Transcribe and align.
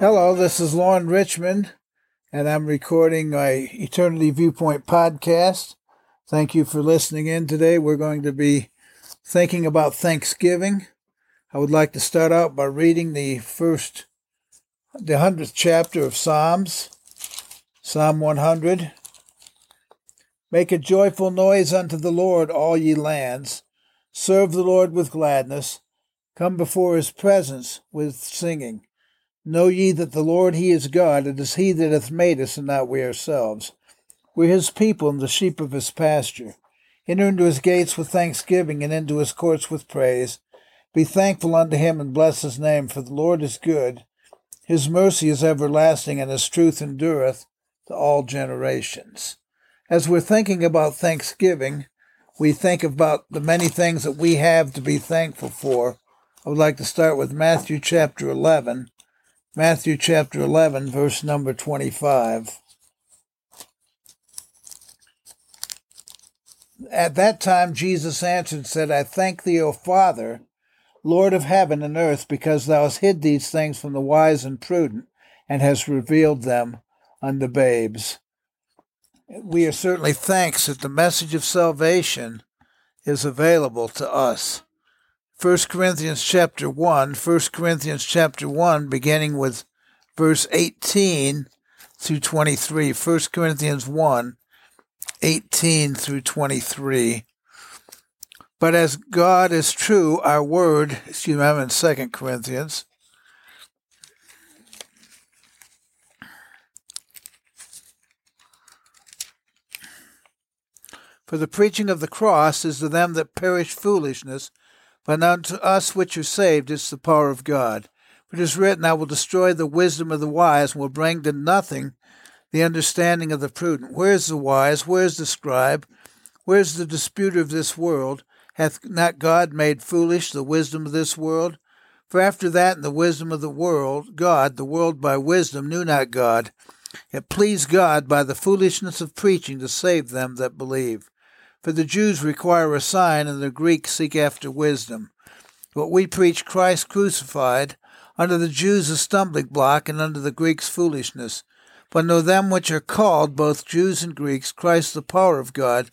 Hello, 0.00 0.34
this 0.34 0.60
is 0.60 0.72
Lauren 0.74 1.08
Richmond, 1.08 1.74
and 2.32 2.48
I'm 2.48 2.64
recording 2.64 3.28
my 3.28 3.68
Eternity 3.70 4.30
Viewpoint 4.30 4.86
podcast. 4.86 5.74
Thank 6.26 6.54
you 6.54 6.64
for 6.64 6.82
listening 6.82 7.26
in 7.26 7.46
today. 7.46 7.78
We're 7.78 7.98
going 7.98 8.22
to 8.22 8.32
be 8.32 8.70
thinking 9.22 9.66
about 9.66 9.94
Thanksgiving. 9.94 10.86
I 11.52 11.58
would 11.58 11.70
like 11.70 11.92
to 11.92 12.00
start 12.00 12.32
out 12.32 12.56
by 12.56 12.64
reading 12.64 13.12
the 13.12 13.40
first, 13.40 14.06
the 14.94 15.12
100th 15.12 15.52
chapter 15.52 16.02
of 16.02 16.16
Psalms, 16.16 16.88
Psalm 17.82 18.20
100. 18.20 18.92
Make 20.50 20.72
a 20.72 20.78
joyful 20.78 21.30
noise 21.30 21.74
unto 21.74 21.98
the 21.98 22.10
Lord, 22.10 22.50
all 22.50 22.78
ye 22.78 22.94
lands. 22.94 23.64
Serve 24.12 24.52
the 24.52 24.64
Lord 24.64 24.94
with 24.94 25.10
gladness. 25.10 25.80
Come 26.36 26.56
before 26.56 26.96
his 26.96 27.10
presence 27.10 27.82
with 27.92 28.14
singing. 28.14 28.86
Know 29.44 29.68
ye 29.68 29.92
that 29.92 30.12
the 30.12 30.22
Lord 30.22 30.54
he 30.54 30.70
is 30.70 30.88
God, 30.88 31.26
it 31.26 31.40
is 31.40 31.54
he 31.54 31.72
that 31.72 31.92
hath 31.92 32.10
made 32.10 32.40
us, 32.40 32.58
and 32.58 32.66
not 32.66 32.88
we 32.88 33.02
ourselves. 33.02 33.72
We're 34.36 34.52
his 34.52 34.68
people 34.68 35.08
and 35.08 35.18
the 35.18 35.28
sheep 35.28 35.60
of 35.60 35.72
his 35.72 35.90
pasture. 35.90 36.56
Enter 37.08 37.28
into 37.28 37.44
his 37.44 37.58
gates 37.58 37.96
with 37.96 38.10
thanksgiving, 38.10 38.84
and 38.84 38.92
into 38.92 39.16
his 39.16 39.32
courts 39.32 39.70
with 39.70 39.88
praise. 39.88 40.40
Be 40.92 41.04
thankful 41.04 41.54
unto 41.54 41.76
him, 41.76 42.02
and 42.02 42.12
bless 42.12 42.42
his 42.42 42.58
name, 42.58 42.86
for 42.86 43.00
the 43.00 43.14
Lord 43.14 43.42
is 43.42 43.56
good. 43.56 44.04
His 44.66 44.90
mercy 44.90 45.30
is 45.30 45.42
everlasting, 45.42 46.20
and 46.20 46.30
his 46.30 46.46
truth 46.46 46.82
endureth 46.82 47.46
to 47.88 47.94
all 47.94 48.22
generations. 48.22 49.38
As 49.88 50.06
we're 50.06 50.20
thinking 50.20 50.62
about 50.62 50.96
Thanksgiving, 50.96 51.86
we 52.38 52.52
think 52.52 52.84
about 52.84 53.24
the 53.30 53.40
many 53.40 53.68
things 53.68 54.02
that 54.02 54.12
we 54.12 54.36
have 54.36 54.74
to 54.74 54.82
be 54.82 54.98
thankful 54.98 55.48
for. 55.48 55.98
I 56.44 56.50
would 56.50 56.58
like 56.58 56.76
to 56.76 56.84
start 56.84 57.16
with 57.16 57.32
Matthew 57.32 57.80
chapter 57.80 58.28
11 58.28 58.90
Matthew 59.56 59.96
chapter 59.96 60.40
11, 60.40 60.90
verse 60.90 61.24
number 61.24 61.52
25. 61.52 62.60
At 66.88 67.16
that 67.16 67.40
time 67.40 67.74
Jesus 67.74 68.22
answered 68.22 68.56
and 68.56 68.66
said, 68.66 68.92
I 68.92 69.02
thank 69.02 69.42
thee, 69.42 69.60
O 69.60 69.72
Father, 69.72 70.42
Lord 71.02 71.32
of 71.32 71.42
heaven 71.42 71.82
and 71.82 71.96
earth, 71.96 72.28
because 72.28 72.66
thou 72.66 72.84
hast 72.84 72.98
hid 73.00 73.22
these 73.22 73.50
things 73.50 73.76
from 73.80 73.92
the 73.92 74.00
wise 74.00 74.44
and 74.44 74.60
prudent, 74.60 75.06
and 75.48 75.60
hast 75.60 75.88
revealed 75.88 76.44
them 76.44 76.78
unto 77.20 77.48
babes. 77.48 78.18
We 79.42 79.66
are 79.66 79.72
certainly 79.72 80.12
thanks 80.12 80.66
that 80.66 80.80
the 80.80 80.88
message 80.88 81.34
of 81.34 81.42
salvation 81.42 82.44
is 83.04 83.24
available 83.24 83.88
to 83.88 84.12
us. 84.12 84.62
1 85.40 85.56
Corinthians 85.70 86.22
chapter 86.22 86.68
1, 86.68 87.14
1 87.14 87.40
Corinthians 87.50 88.04
chapter 88.04 88.46
1, 88.46 88.88
beginning 88.88 89.38
with 89.38 89.64
verse 90.14 90.46
18 90.52 91.46
through 91.96 92.20
23. 92.20 92.92
1 92.92 93.20
Corinthians 93.32 93.88
1, 93.88 94.36
18 95.22 95.94
through 95.94 96.20
23. 96.20 97.24
But 98.58 98.74
as 98.74 98.96
God 98.96 99.50
is 99.50 99.72
true, 99.72 100.20
our 100.20 100.44
word, 100.44 100.98
excuse 101.06 101.38
me, 101.38 101.42
I'm 101.42 101.58
in 101.58 101.70
2 101.70 102.10
Corinthians. 102.10 102.84
For 111.26 111.38
the 111.38 111.48
preaching 111.48 111.88
of 111.88 112.00
the 112.00 112.08
cross 112.08 112.66
is 112.66 112.80
to 112.80 112.90
them 112.90 113.14
that 113.14 113.34
perish 113.34 113.72
foolishness 113.72 114.50
but 115.04 115.22
unto 115.22 115.56
us 115.56 115.94
which 115.94 116.16
are 116.16 116.22
saved 116.22 116.70
is 116.70 116.88
the 116.90 116.98
power 116.98 117.30
of 117.30 117.44
God. 117.44 117.88
For 118.28 118.36
it 118.36 118.42
is 118.42 118.56
written, 118.56 118.84
I 118.84 118.92
will 118.92 119.06
destroy 119.06 119.52
the 119.52 119.66
wisdom 119.66 120.12
of 120.12 120.20
the 120.20 120.28
wise, 120.28 120.72
and 120.72 120.80
will 120.80 120.88
bring 120.88 121.22
to 121.22 121.32
nothing 121.32 121.94
the 122.52 122.62
understanding 122.62 123.32
of 123.32 123.40
the 123.40 123.48
prudent. 123.48 123.92
Where 123.92 124.12
is 124.12 124.26
the 124.26 124.36
wise? 124.36 124.86
Where 124.86 125.04
is 125.04 125.16
the 125.16 125.26
scribe? 125.26 125.86
Where 126.44 126.60
is 126.60 126.76
the 126.76 126.86
disputer 126.86 127.40
of 127.40 127.50
this 127.50 127.78
world? 127.78 128.24
Hath 128.54 128.84
not 128.84 129.18
God 129.18 129.52
made 129.52 129.82
foolish 129.82 130.32
the 130.32 130.42
wisdom 130.42 130.86
of 130.86 130.92
this 130.92 131.16
world? 131.16 131.58
For 132.08 132.20
after 132.20 132.50
that, 132.50 132.76
in 132.76 132.82
the 132.82 132.90
wisdom 132.90 133.30
of 133.30 133.40
the 133.40 133.48
world, 133.48 134.16
God, 134.16 134.56
the 134.56 134.64
world 134.64 135.00
by 135.00 135.16
wisdom, 135.16 135.68
knew 135.68 135.84
not 135.84 136.10
God. 136.10 136.50
It 137.12 137.28
pleased 137.28 137.68
God 137.68 138.08
by 138.08 138.24
the 138.24 138.34
foolishness 138.34 139.00
of 139.00 139.14
preaching 139.14 139.60
to 139.60 139.68
save 139.68 140.10
them 140.10 140.36
that 140.36 140.58
believe. 140.58 141.08
For 141.62 141.72
the 141.72 141.84
Jews 141.84 142.22
require 142.22 142.74
a 142.74 142.80
sign, 142.80 143.26
and 143.26 143.42
the 143.42 143.50
Greeks 143.50 143.92
seek 143.92 144.16
after 144.16 144.50
wisdom. 144.50 145.10
But 145.74 145.88
we 145.88 146.06
preach 146.06 146.44
Christ 146.44 146.88
crucified, 146.88 147.76
unto 148.16 148.38
the 148.38 148.48
Jews 148.48 148.88
a 148.88 148.96
stumbling 148.96 149.46
block, 149.46 149.88
and 149.88 150.00
unto 150.00 150.20
the 150.20 150.32
Greeks 150.32 150.68
foolishness. 150.68 151.42
But 151.90 152.00
unto 152.00 152.22
them 152.22 152.50
which 152.50 152.70
are 152.70 152.80
called, 152.80 153.36
both 153.36 153.66
Jews 153.66 154.02
and 154.02 154.14
Greeks, 154.14 154.52
Christ 154.52 154.94
the 154.94 155.02
power 155.02 155.38
of 155.38 155.52
God 155.52 155.90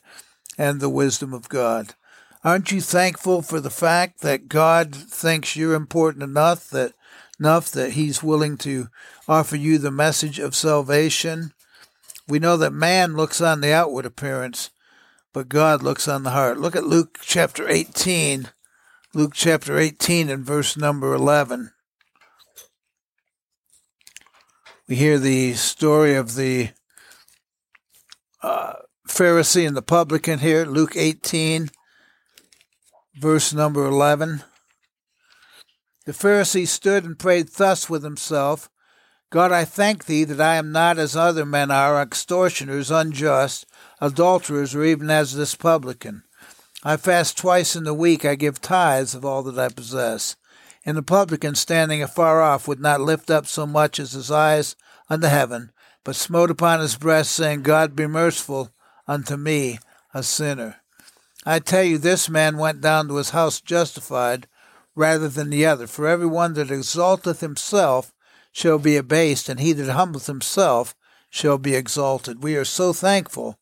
and 0.58 0.80
the 0.80 0.90
wisdom 0.90 1.34
of 1.34 1.50
God. 1.50 1.96
Aren't 2.44 2.72
you 2.72 2.82
thankful 2.82 3.42
for 3.42 3.60
the 3.60 3.70
fact 3.70 4.22
that 4.22 4.48
God 4.48 4.96
thinks 4.96 5.56
you're 5.56 5.74
important 5.74 6.24
enough 6.24 6.70
that 6.70 6.94
enough 7.40 7.72
that 7.72 7.92
He's 7.92 8.24
willing 8.24 8.58
to 8.60 8.88
offer 9.28 9.56
you 9.56 9.78
the 9.78 9.92
message 9.92 10.40
of 10.40 10.56
salvation? 10.56 11.52
We 12.28 12.40
know 12.40 12.58
that 12.58 12.74
man 12.74 13.16
looks 13.16 13.42
on 13.42 13.62
the 13.62 13.74
outward 13.74 14.06
appearance, 14.06 14.70
but 15.38 15.50
God 15.50 15.84
looks 15.84 16.08
on 16.08 16.24
the 16.24 16.32
heart. 16.32 16.58
Look 16.58 16.76
at 16.76 16.88
Luke 16.88 17.20
chapter 17.22 17.70
18. 17.70 18.50
Luke 19.14 19.34
chapter 19.36 19.78
18 19.78 20.32
and 20.32 20.44
verse 20.44 20.76
number 20.76 21.14
11. 21.14 21.74
We 24.90 24.96
hear 24.96 25.20
the 25.20 25.54
story 25.54 26.16
of 26.16 26.34
the 26.34 26.70
uh, 28.42 28.74
Pharisee 29.08 29.68
and 29.68 29.78
the 29.78 29.84
publican 29.84 30.40
here, 30.40 30.66
Luke 30.66 30.96
18, 30.96 31.70
verse 33.20 33.54
number 33.54 33.86
11. 33.86 34.42
The 36.08 36.14
Pharisee 36.14 36.68
stood 36.68 37.06
and 37.06 37.20
prayed 37.20 37.50
thus 37.50 37.88
with 37.88 38.04
himself 38.04 38.72
God, 39.30 39.52
I 39.52 39.66
thank 39.66 40.06
thee 40.06 40.24
that 40.24 40.40
I 40.40 40.56
am 40.56 40.72
not 40.72 40.98
as 40.98 41.16
other 41.16 41.46
men 41.46 41.70
are, 41.70 42.02
extortioners, 42.02 42.90
unjust, 42.90 43.66
adulterers, 44.00 44.74
or 44.74 44.86
even 44.86 45.10
as 45.10 45.36
this 45.36 45.54
publican. 45.54 46.24
I 46.84 46.96
fast 46.96 47.38
twice 47.38 47.76
in 47.76 47.84
the 47.84 47.94
week, 47.94 48.24
I 48.24 48.36
give 48.36 48.62
tithes 48.62 49.14
of 49.14 49.26
all 49.26 49.44
that 49.44 49.60
I 49.60 49.68
possess. 49.74 50.38
And 50.86 50.96
the 50.96 51.04
publican, 51.04 51.56
standing 51.56 52.02
afar 52.02 52.42
off, 52.42 52.70
would 52.70 52.80
not 52.80 53.02
lift 53.02 53.30
up 53.30 53.48
so 53.48 53.68
much 53.68 54.00
as 54.00 54.14
his 54.14 54.32
eyes 54.32 54.78
unto 55.10 55.28
heaven, 55.28 55.72
but 56.06 56.16
smote 56.16 56.50
upon 56.50 56.80
his 56.80 56.96
breast, 56.96 57.32
saying, 57.32 57.64
God 57.64 57.98
be 57.98 58.08
merciful 58.08 58.72
unto 59.08 59.36
me, 59.36 59.80
a 60.14 60.24
sinner. 60.24 60.78
I 61.46 61.60
tell 61.60 61.84
you, 61.84 61.98
this 61.98 62.30
man 62.30 62.58
went 62.58 62.80
down 62.80 63.10
to 63.10 63.18
his 63.18 63.32
house 63.32 63.60
justified 63.60 64.48
rather 64.96 65.28
than 65.28 65.50
the 65.50 65.66
other. 65.66 65.88
For 65.88 66.08
every 66.08 66.28
one 66.28 66.54
that 66.54 66.72
exalteth 66.72 67.42
himself 67.42 68.14
shall 68.58 68.80
be 68.80 68.98
abased, 68.98 69.50
and 69.50 69.60
he 69.60 69.72
that 69.72 69.94
humbleth 69.94 70.26
himself 70.26 70.96
shall 71.30 71.60
be 71.60 71.76
exalted. 71.76 72.42
We 72.42 72.56
are 72.56 72.66
so 72.66 72.92
thankful 72.92 73.60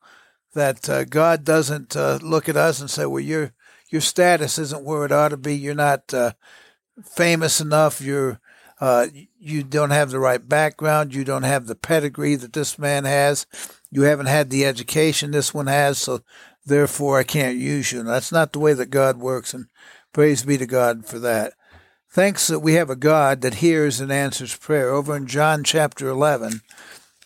that 0.54 0.90
uh, 0.90 1.04
God 1.04 1.44
doesn't 1.44 1.98
uh, 1.98 2.20
look 2.22 2.48
at 2.48 2.56
us 2.56 2.80
and 2.80 2.90
say, 2.90 3.06
"Well, 3.06 3.20
your 3.20 3.52
your 3.90 4.00
status 4.00 4.58
isn't 4.58 4.86
where 4.86 5.04
it 5.04 5.12
ought 5.12 5.30
to 5.30 5.38
be. 5.38 5.54
You're 5.54 5.76
not 5.76 6.14
uh, 6.14 6.32
famous 7.04 7.60
enough. 7.60 8.00
You're 8.00 8.40
uh, 8.80 9.08
you 9.38 9.64
don't 9.64 9.90
have 9.90 10.12
the 10.12 10.20
right 10.20 10.48
background. 10.48 11.14
You 11.14 11.26
don't 11.26 11.44
have 11.44 11.68
the 11.68 11.76
pedigree 11.76 12.36
that 12.36 12.54
this 12.54 12.80
man 12.80 13.04
has. 13.04 13.46
You 13.92 14.04
haven't 14.04 14.28
had 14.28 14.50
the 14.50 14.64
education 14.64 15.32
this 15.32 15.54
one 15.54 15.68
has. 15.68 15.98
So 15.98 16.22
therefore, 16.66 17.20
I 17.20 17.24
can't 17.24 17.58
use 17.58 17.92
you." 17.92 18.00
And 18.00 18.08
that's 18.08 18.32
not 18.32 18.54
the 18.54 18.60
way 18.60 18.72
that 18.72 18.92
God 18.92 19.18
works. 19.18 19.54
And 19.54 19.66
praise 20.14 20.46
be 20.46 20.58
to 20.58 20.66
God 20.66 21.06
for 21.06 21.20
that. 21.20 21.52
Thanks 22.16 22.48
that 22.48 22.62
we 22.62 22.76
have 22.76 22.90
a 22.90 22.96
God 22.96 23.42
that 23.42 23.56
hears 23.56 24.00
and 24.00 24.10
answers 24.10 24.56
prayer. 24.56 24.90
Over 24.90 25.18
in 25.18 25.28
John 25.28 25.66
chapter 25.66 26.08
11, 26.08 26.62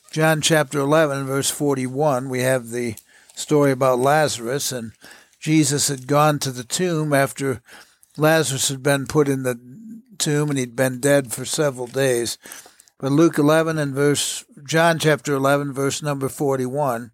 John 0.09 0.41
chapter 0.41 0.79
11, 0.79 1.27
verse 1.27 1.51
41, 1.51 2.27
we 2.27 2.39
have 2.39 2.71
the 2.71 2.95
story 3.35 3.71
about 3.71 3.99
Lazarus. 3.99 4.71
And 4.71 4.93
Jesus 5.39 5.89
had 5.89 6.07
gone 6.07 6.39
to 6.39 6.51
the 6.51 6.63
tomb 6.63 7.13
after 7.13 7.61
Lazarus 8.17 8.69
had 8.69 8.81
been 8.81 9.05
put 9.05 9.27
in 9.27 9.43
the 9.43 9.59
tomb 10.17 10.49
and 10.49 10.57
he'd 10.57 10.75
been 10.75 10.99
dead 10.99 11.31
for 11.31 11.45
several 11.45 11.85
days. 11.85 12.39
But 12.97 13.11
Luke 13.11 13.37
11 13.37 13.77
and 13.77 13.93
verse, 13.93 14.43
John 14.65 14.97
chapter 14.97 15.35
11, 15.35 15.71
verse 15.71 16.01
number 16.01 16.29
41. 16.29 17.11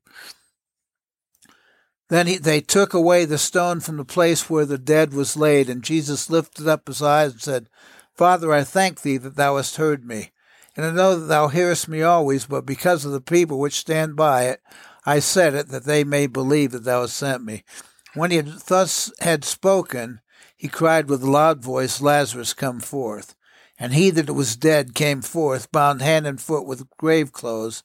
Then 2.10 2.28
he, 2.28 2.38
they 2.38 2.62
took 2.62 2.94
away 2.94 3.26
the 3.26 3.38
stone 3.38 3.80
from 3.80 3.98
the 3.98 4.06
place 4.06 4.50
where 4.50 4.66
the 4.66 4.78
dead 4.78 5.14
was 5.14 5.36
laid, 5.36 5.70
and 5.70 5.84
Jesus 5.84 6.30
lifted 6.30 6.68
up 6.68 6.88
his 6.88 7.02
eyes 7.02 7.32
and 7.32 7.42
said, 7.42 7.70
Father, 8.14 8.54
I 8.54 8.64
thank 8.64 9.02
thee 9.02 9.18
that 9.18 9.36
thou 9.36 9.58
hast 9.58 9.78
heard 9.78 10.06
me. 10.06 10.32
And 10.76 10.86
I 10.86 10.92
know 10.92 11.18
that 11.18 11.26
thou 11.26 11.48
hearest 11.48 11.88
me 11.88 12.02
always, 12.02 12.46
but 12.46 12.66
because 12.66 13.06
of 13.06 13.12
the 13.12 13.22
people 13.22 13.60
which 13.60 13.74
stand 13.74 14.16
by 14.16 14.44
it, 14.44 14.62
I 15.06 15.20
said 15.20 15.54
it, 15.54 15.70
that 15.70 15.86
they 15.86 16.04
may 16.04 16.28
believe 16.28 16.72
that 16.72 16.84
thou 16.84 17.02
hast 17.02 17.18
sent 17.18 17.44
me. 17.44 17.64
When 18.14 18.32
he 18.32 18.38
had 18.38 18.48
thus 18.68 19.12
had 19.20 19.44
spoken, 19.44 20.22
he 20.56 20.68
cried 20.68 21.10
with 21.10 21.24
a 21.24 21.30
loud 21.30 21.62
voice, 21.62 22.02
Lazarus, 22.02 22.54
come 22.54 22.80
forth. 22.80 23.36
And 23.78 23.94
he 23.94 24.10
that 24.12 24.32
was 24.32 24.56
dead 24.56 24.96
came 24.96 25.22
forth, 25.22 25.72
bound 25.72 26.02
hand 26.02 26.26
and 26.26 26.40
foot 26.40 26.66
with 26.66 26.90
grave 26.98 27.34
clothes, 27.34 27.84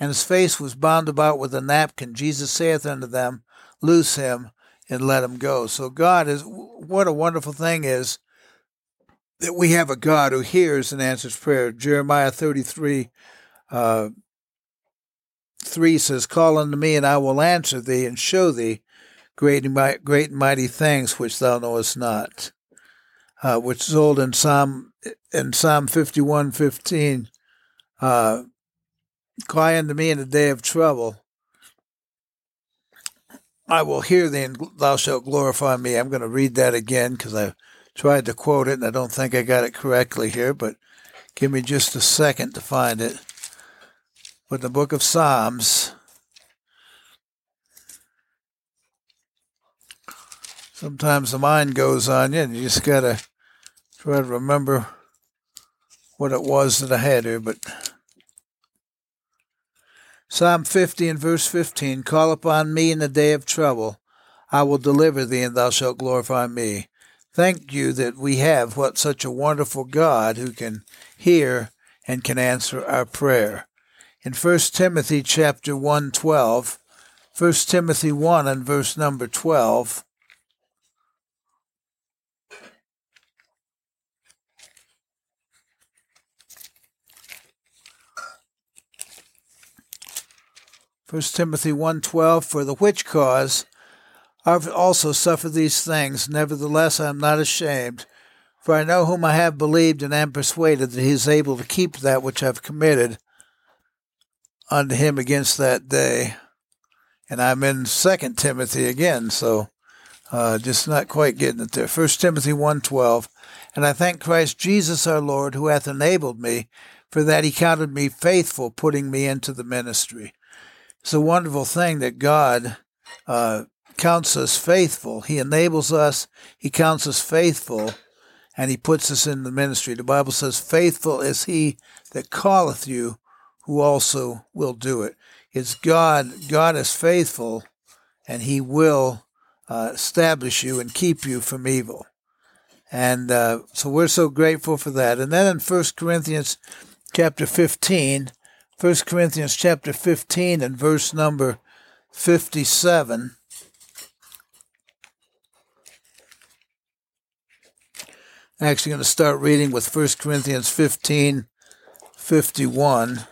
and 0.00 0.08
his 0.08 0.24
face 0.24 0.58
was 0.58 0.74
bound 0.74 1.08
about 1.08 1.38
with 1.38 1.54
a 1.54 1.60
napkin. 1.60 2.14
Jesus 2.14 2.50
saith 2.50 2.86
unto 2.86 3.06
them, 3.06 3.44
Loose 3.82 4.16
him 4.16 4.50
and 4.88 5.06
let 5.06 5.22
him 5.22 5.36
go. 5.36 5.66
So 5.66 5.90
God 5.90 6.26
is, 6.26 6.42
what 6.42 7.06
a 7.06 7.12
wonderful 7.12 7.52
thing 7.52 7.84
is 7.84 8.18
that 9.40 9.54
we 9.54 9.72
have 9.72 9.90
a 9.90 9.96
God 9.96 10.32
who 10.32 10.40
hears 10.40 10.92
and 10.92 11.00
answers 11.00 11.36
prayer. 11.36 11.70
Jeremiah 11.70 12.30
33, 12.30 13.10
uh, 13.70 14.08
3 15.62 15.98
says, 15.98 16.26
Call 16.26 16.58
unto 16.58 16.76
me, 16.76 16.96
and 16.96 17.06
I 17.06 17.18
will 17.18 17.40
answer 17.40 17.80
thee 17.80 18.06
and 18.06 18.18
show 18.18 18.50
thee 18.50 18.80
great 19.36 19.64
and, 19.64 19.74
mighty, 19.74 19.98
great 19.98 20.30
and 20.30 20.38
mighty 20.38 20.66
things 20.66 21.18
which 21.18 21.38
thou 21.38 21.58
knowest 21.58 21.96
not. 21.96 22.52
Uh, 23.42 23.58
which 23.58 23.88
is 23.88 23.94
old 23.94 24.18
in 24.18 24.34
Psalm 24.34 24.92
in 25.32 25.54
Psalm 25.54 25.86
51, 25.86 26.50
15. 26.52 27.30
Uh, 28.02 28.42
Cry 29.48 29.78
unto 29.78 29.94
me 29.94 30.10
in 30.10 30.18
the 30.18 30.24
day 30.24 30.50
of 30.50 30.62
trouble. 30.62 31.22
I 33.68 33.82
will 33.82 34.00
hear 34.00 34.28
thee, 34.28 34.42
and 34.42 34.56
thou 34.78 34.96
shalt 34.96 35.24
glorify 35.24 35.76
me. 35.76 35.96
I'm 35.96 36.08
going 36.08 36.22
to 36.22 36.28
read 36.28 36.56
that 36.56 36.74
again 36.74 37.12
because 37.12 37.34
I 37.34 37.54
tried 37.94 38.26
to 38.26 38.34
quote 38.34 38.66
it, 38.66 38.74
and 38.74 38.84
I 38.84 38.90
don't 38.90 39.12
think 39.12 39.34
I 39.34 39.42
got 39.42 39.64
it 39.64 39.74
correctly 39.74 40.30
here, 40.30 40.52
but 40.52 40.74
give 41.36 41.52
me 41.52 41.62
just 41.62 41.94
a 41.94 42.00
second 42.00 42.54
to 42.54 42.60
find 42.60 43.00
it. 43.00 43.18
But 44.48 44.60
the 44.60 44.68
book 44.68 44.92
of 44.92 45.04
Psalms, 45.04 45.94
sometimes 50.72 51.30
the 51.30 51.38
mind 51.38 51.76
goes 51.76 52.08
on 52.08 52.32
you, 52.32 52.40
and 52.40 52.56
you 52.56 52.62
just 52.62 52.82
got 52.82 53.02
to 53.02 53.22
try 53.98 54.16
to 54.16 54.24
remember 54.24 54.88
what 56.16 56.32
it 56.32 56.42
was 56.42 56.80
that 56.80 56.90
I 56.90 56.98
had 56.98 57.24
here, 57.24 57.38
but 57.38 57.58
Psalm 60.32 60.62
50 60.62 61.08
and 61.08 61.18
verse 61.18 61.48
15 61.48 62.04
Call 62.04 62.30
upon 62.30 62.72
me 62.72 62.92
in 62.92 63.00
the 63.00 63.08
day 63.08 63.32
of 63.32 63.44
trouble. 63.44 63.98
I 64.52 64.62
will 64.62 64.78
deliver 64.78 65.24
thee, 65.24 65.42
and 65.42 65.56
thou 65.56 65.70
shalt 65.70 65.98
glorify 65.98 66.46
me. 66.46 66.86
Thank 67.34 67.72
you 67.72 67.92
that 67.94 68.16
we 68.16 68.36
have 68.36 68.76
what 68.76 68.96
such 68.96 69.24
a 69.24 69.30
wonderful 69.30 69.84
God 69.84 70.36
who 70.36 70.52
can 70.52 70.84
hear 71.16 71.70
and 72.06 72.22
can 72.22 72.38
answer 72.38 72.84
our 72.86 73.04
prayer. 73.04 73.66
In 74.22 74.32
1 74.32 74.58
Timothy 74.72 75.24
chapter 75.24 75.76
1 75.76 76.12
12, 76.12 76.78
1 77.36 77.52
Timothy 77.52 78.12
1 78.12 78.46
and 78.46 78.64
verse 78.64 78.96
number 78.96 79.26
12, 79.26 80.04
First 91.10 91.34
Timothy 91.34 91.72
1.12, 91.72 92.44
For 92.44 92.64
the 92.64 92.74
which 92.74 93.04
cause 93.04 93.66
I 94.46 94.52
have 94.52 94.68
also 94.68 95.10
suffered 95.10 95.54
these 95.54 95.82
things, 95.82 96.28
nevertheless 96.28 97.00
I 97.00 97.08
am 97.08 97.18
not 97.18 97.40
ashamed, 97.40 98.06
for 98.60 98.76
I 98.76 98.84
know 98.84 99.04
whom 99.04 99.24
I 99.24 99.32
have 99.32 99.58
believed 99.58 100.04
and 100.04 100.14
am 100.14 100.30
persuaded 100.30 100.92
that 100.92 101.00
he 101.00 101.08
is 101.08 101.26
able 101.26 101.56
to 101.56 101.64
keep 101.64 101.96
that 101.96 102.22
which 102.22 102.44
I 102.44 102.46
have 102.46 102.62
committed 102.62 103.18
unto 104.70 104.94
him 104.94 105.18
against 105.18 105.58
that 105.58 105.88
day. 105.88 106.36
And 107.28 107.42
I'm 107.42 107.64
in 107.64 107.86
Second 107.86 108.38
Timothy 108.38 108.86
again, 108.86 109.30
so 109.30 109.68
uh, 110.30 110.58
just 110.58 110.86
not 110.86 111.08
quite 111.08 111.38
getting 111.38 111.60
it 111.60 111.72
there. 111.72 111.88
First 111.88 112.20
Timothy 112.20 112.52
1.12, 112.52 113.26
And 113.74 113.84
I 113.84 113.94
thank 113.94 114.20
Christ 114.20 114.60
Jesus 114.60 115.08
our 115.08 115.20
Lord, 115.20 115.56
who 115.56 115.66
hath 115.66 115.88
enabled 115.88 116.38
me, 116.40 116.68
for 117.10 117.24
that 117.24 117.42
he 117.42 117.50
counted 117.50 117.92
me 117.92 118.08
faithful, 118.08 118.70
putting 118.70 119.10
me 119.10 119.26
into 119.26 119.52
the 119.52 119.64
ministry. 119.64 120.34
It's 121.00 121.14
a 121.14 121.20
wonderful 121.20 121.64
thing 121.64 122.00
that 122.00 122.18
God 122.18 122.76
uh, 123.26 123.64
counts 123.96 124.36
us 124.36 124.56
faithful. 124.56 125.22
He 125.22 125.38
enables 125.38 125.92
us, 125.92 126.26
He 126.58 126.70
counts 126.70 127.06
us 127.06 127.20
faithful, 127.20 127.92
and 128.56 128.70
He 128.70 128.76
puts 128.76 129.10
us 129.10 129.26
in 129.26 129.42
the 129.42 129.52
ministry. 129.52 129.94
The 129.94 130.04
Bible 130.04 130.32
says, 130.32 130.60
Faithful 130.60 131.20
is 131.20 131.44
He 131.44 131.78
that 132.12 132.30
calleth 132.30 132.86
you, 132.86 133.18
who 133.64 133.80
also 133.80 134.46
will 134.52 134.72
do 134.72 135.02
it. 135.02 135.16
It's 135.52 135.74
God, 135.74 136.32
God 136.48 136.76
is 136.76 136.94
faithful, 136.94 137.64
and 138.26 138.42
He 138.42 138.60
will 138.60 139.24
uh, 139.68 139.92
establish 139.94 140.62
you 140.62 140.80
and 140.80 140.92
keep 140.92 141.24
you 141.24 141.40
from 141.40 141.66
evil. 141.66 142.06
And 142.92 143.30
uh, 143.30 143.60
so 143.72 143.88
we're 143.88 144.08
so 144.08 144.28
grateful 144.28 144.76
for 144.76 144.90
that. 144.90 145.18
And 145.18 145.32
then 145.32 145.46
in 145.46 145.60
1 145.60 145.84
Corinthians 145.96 146.58
chapter 147.12 147.46
15, 147.46 148.32
1 148.80 148.94
Corinthians 149.04 149.56
chapter 149.56 149.92
15 149.92 150.62
and 150.62 150.74
verse 150.74 151.12
number 151.12 151.58
57. 152.12 153.36
I'm 158.58 158.66
actually 158.66 158.90
going 158.90 159.02
to 159.02 159.04
start 159.04 159.38
reading 159.38 159.70
with 159.70 159.94
1 159.94 160.08
Corinthians 160.18 160.70
15 160.70 161.46
51. 162.16 163.26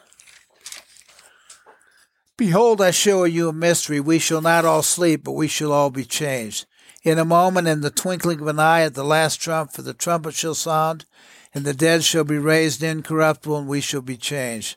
Behold, 2.37 2.83
I 2.83 2.91
show 2.91 3.25
you 3.25 3.49
a 3.49 3.53
mystery. 3.55 4.01
We 4.01 4.19
shall 4.19 4.43
not 4.43 4.67
all 4.67 4.83
sleep, 4.83 5.25
but 5.25 5.33
we 5.33 5.49
shall 5.49 5.73
all 5.73 5.89
be 5.89 6.05
changed. 6.05 6.67
In 7.03 7.19
a 7.19 7.25
moment, 7.25 7.69
in 7.69 7.81
the 7.81 7.91
twinkling 7.91 8.43
of 8.43 8.49
an 8.49 8.61
eye, 8.61 8.83
at 8.83 8.93
the 8.93 9.03
last 9.03 9.41
trump, 9.41 9.73
for 9.73 9.81
the 9.81 9.95
trumpet 9.95 10.35
shall 10.35 10.55
sound, 10.55 11.07
and 11.55 11.65
the 11.65 11.73
dead 11.73 12.05
shall 12.05 12.25
be 12.25 12.37
raised 12.37 12.83
incorruptible, 12.83 13.57
and 13.57 13.67
we 13.67 13.81
shall 13.81 14.03
be 14.03 14.19
changed. 14.19 14.77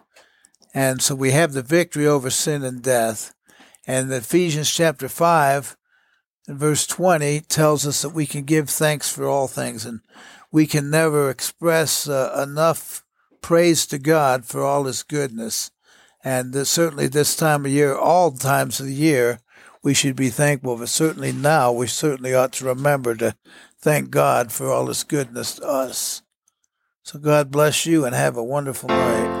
And 0.73 1.01
so 1.01 1.15
we 1.15 1.31
have 1.31 1.53
the 1.53 1.61
victory 1.61 2.07
over 2.07 2.29
sin 2.29 2.63
and 2.63 2.81
death. 2.81 3.33
And 3.85 4.11
Ephesians 4.11 4.73
chapter 4.73 5.09
5 5.09 5.75
and 6.47 6.57
verse 6.57 6.87
20 6.87 7.41
tells 7.41 7.85
us 7.85 8.01
that 8.01 8.09
we 8.09 8.25
can 8.25 8.43
give 8.43 8.69
thanks 8.69 9.11
for 9.11 9.27
all 9.27 9.47
things. 9.47 9.85
And 9.85 10.01
we 10.51 10.67
can 10.67 10.89
never 10.89 11.29
express 11.29 12.07
uh, 12.07 12.45
enough 12.47 13.03
praise 13.41 13.85
to 13.87 13.97
God 13.97 14.45
for 14.45 14.63
all 14.63 14.85
his 14.85 15.03
goodness. 15.03 15.71
And 16.23 16.55
uh, 16.55 16.63
certainly 16.63 17.07
this 17.07 17.35
time 17.35 17.65
of 17.65 17.71
year, 17.71 17.95
all 17.95 18.31
times 18.31 18.79
of 18.79 18.85
the 18.85 18.93
year, 18.93 19.39
we 19.83 19.93
should 19.93 20.15
be 20.15 20.29
thankful. 20.29 20.77
But 20.77 20.89
certainly 20.89 21.31
now, 21.31 21.71
we 21.71 21.87
certainly 21.87 22.33
ought 22.33 22.53
to 22.53 22.65
remember 22.65 23.15
to 23.15 23.35
thank 23.79 24.11
God 24.11 24.51
for 24.51 24.71
all 24.71 24.87
his 24.87 25.03
goodness 25.03 25.55
to 25.55 25.67
us. 25.67 26.21
So 27.03 27.17
God 27.17 27.49
bless 27.49 27.85
you 27.85 28.05
and 28.05 28.13
have 28.13 28.37
a 28.37 28.43
wonderful 28.43 28.89
night. 28.89 29.40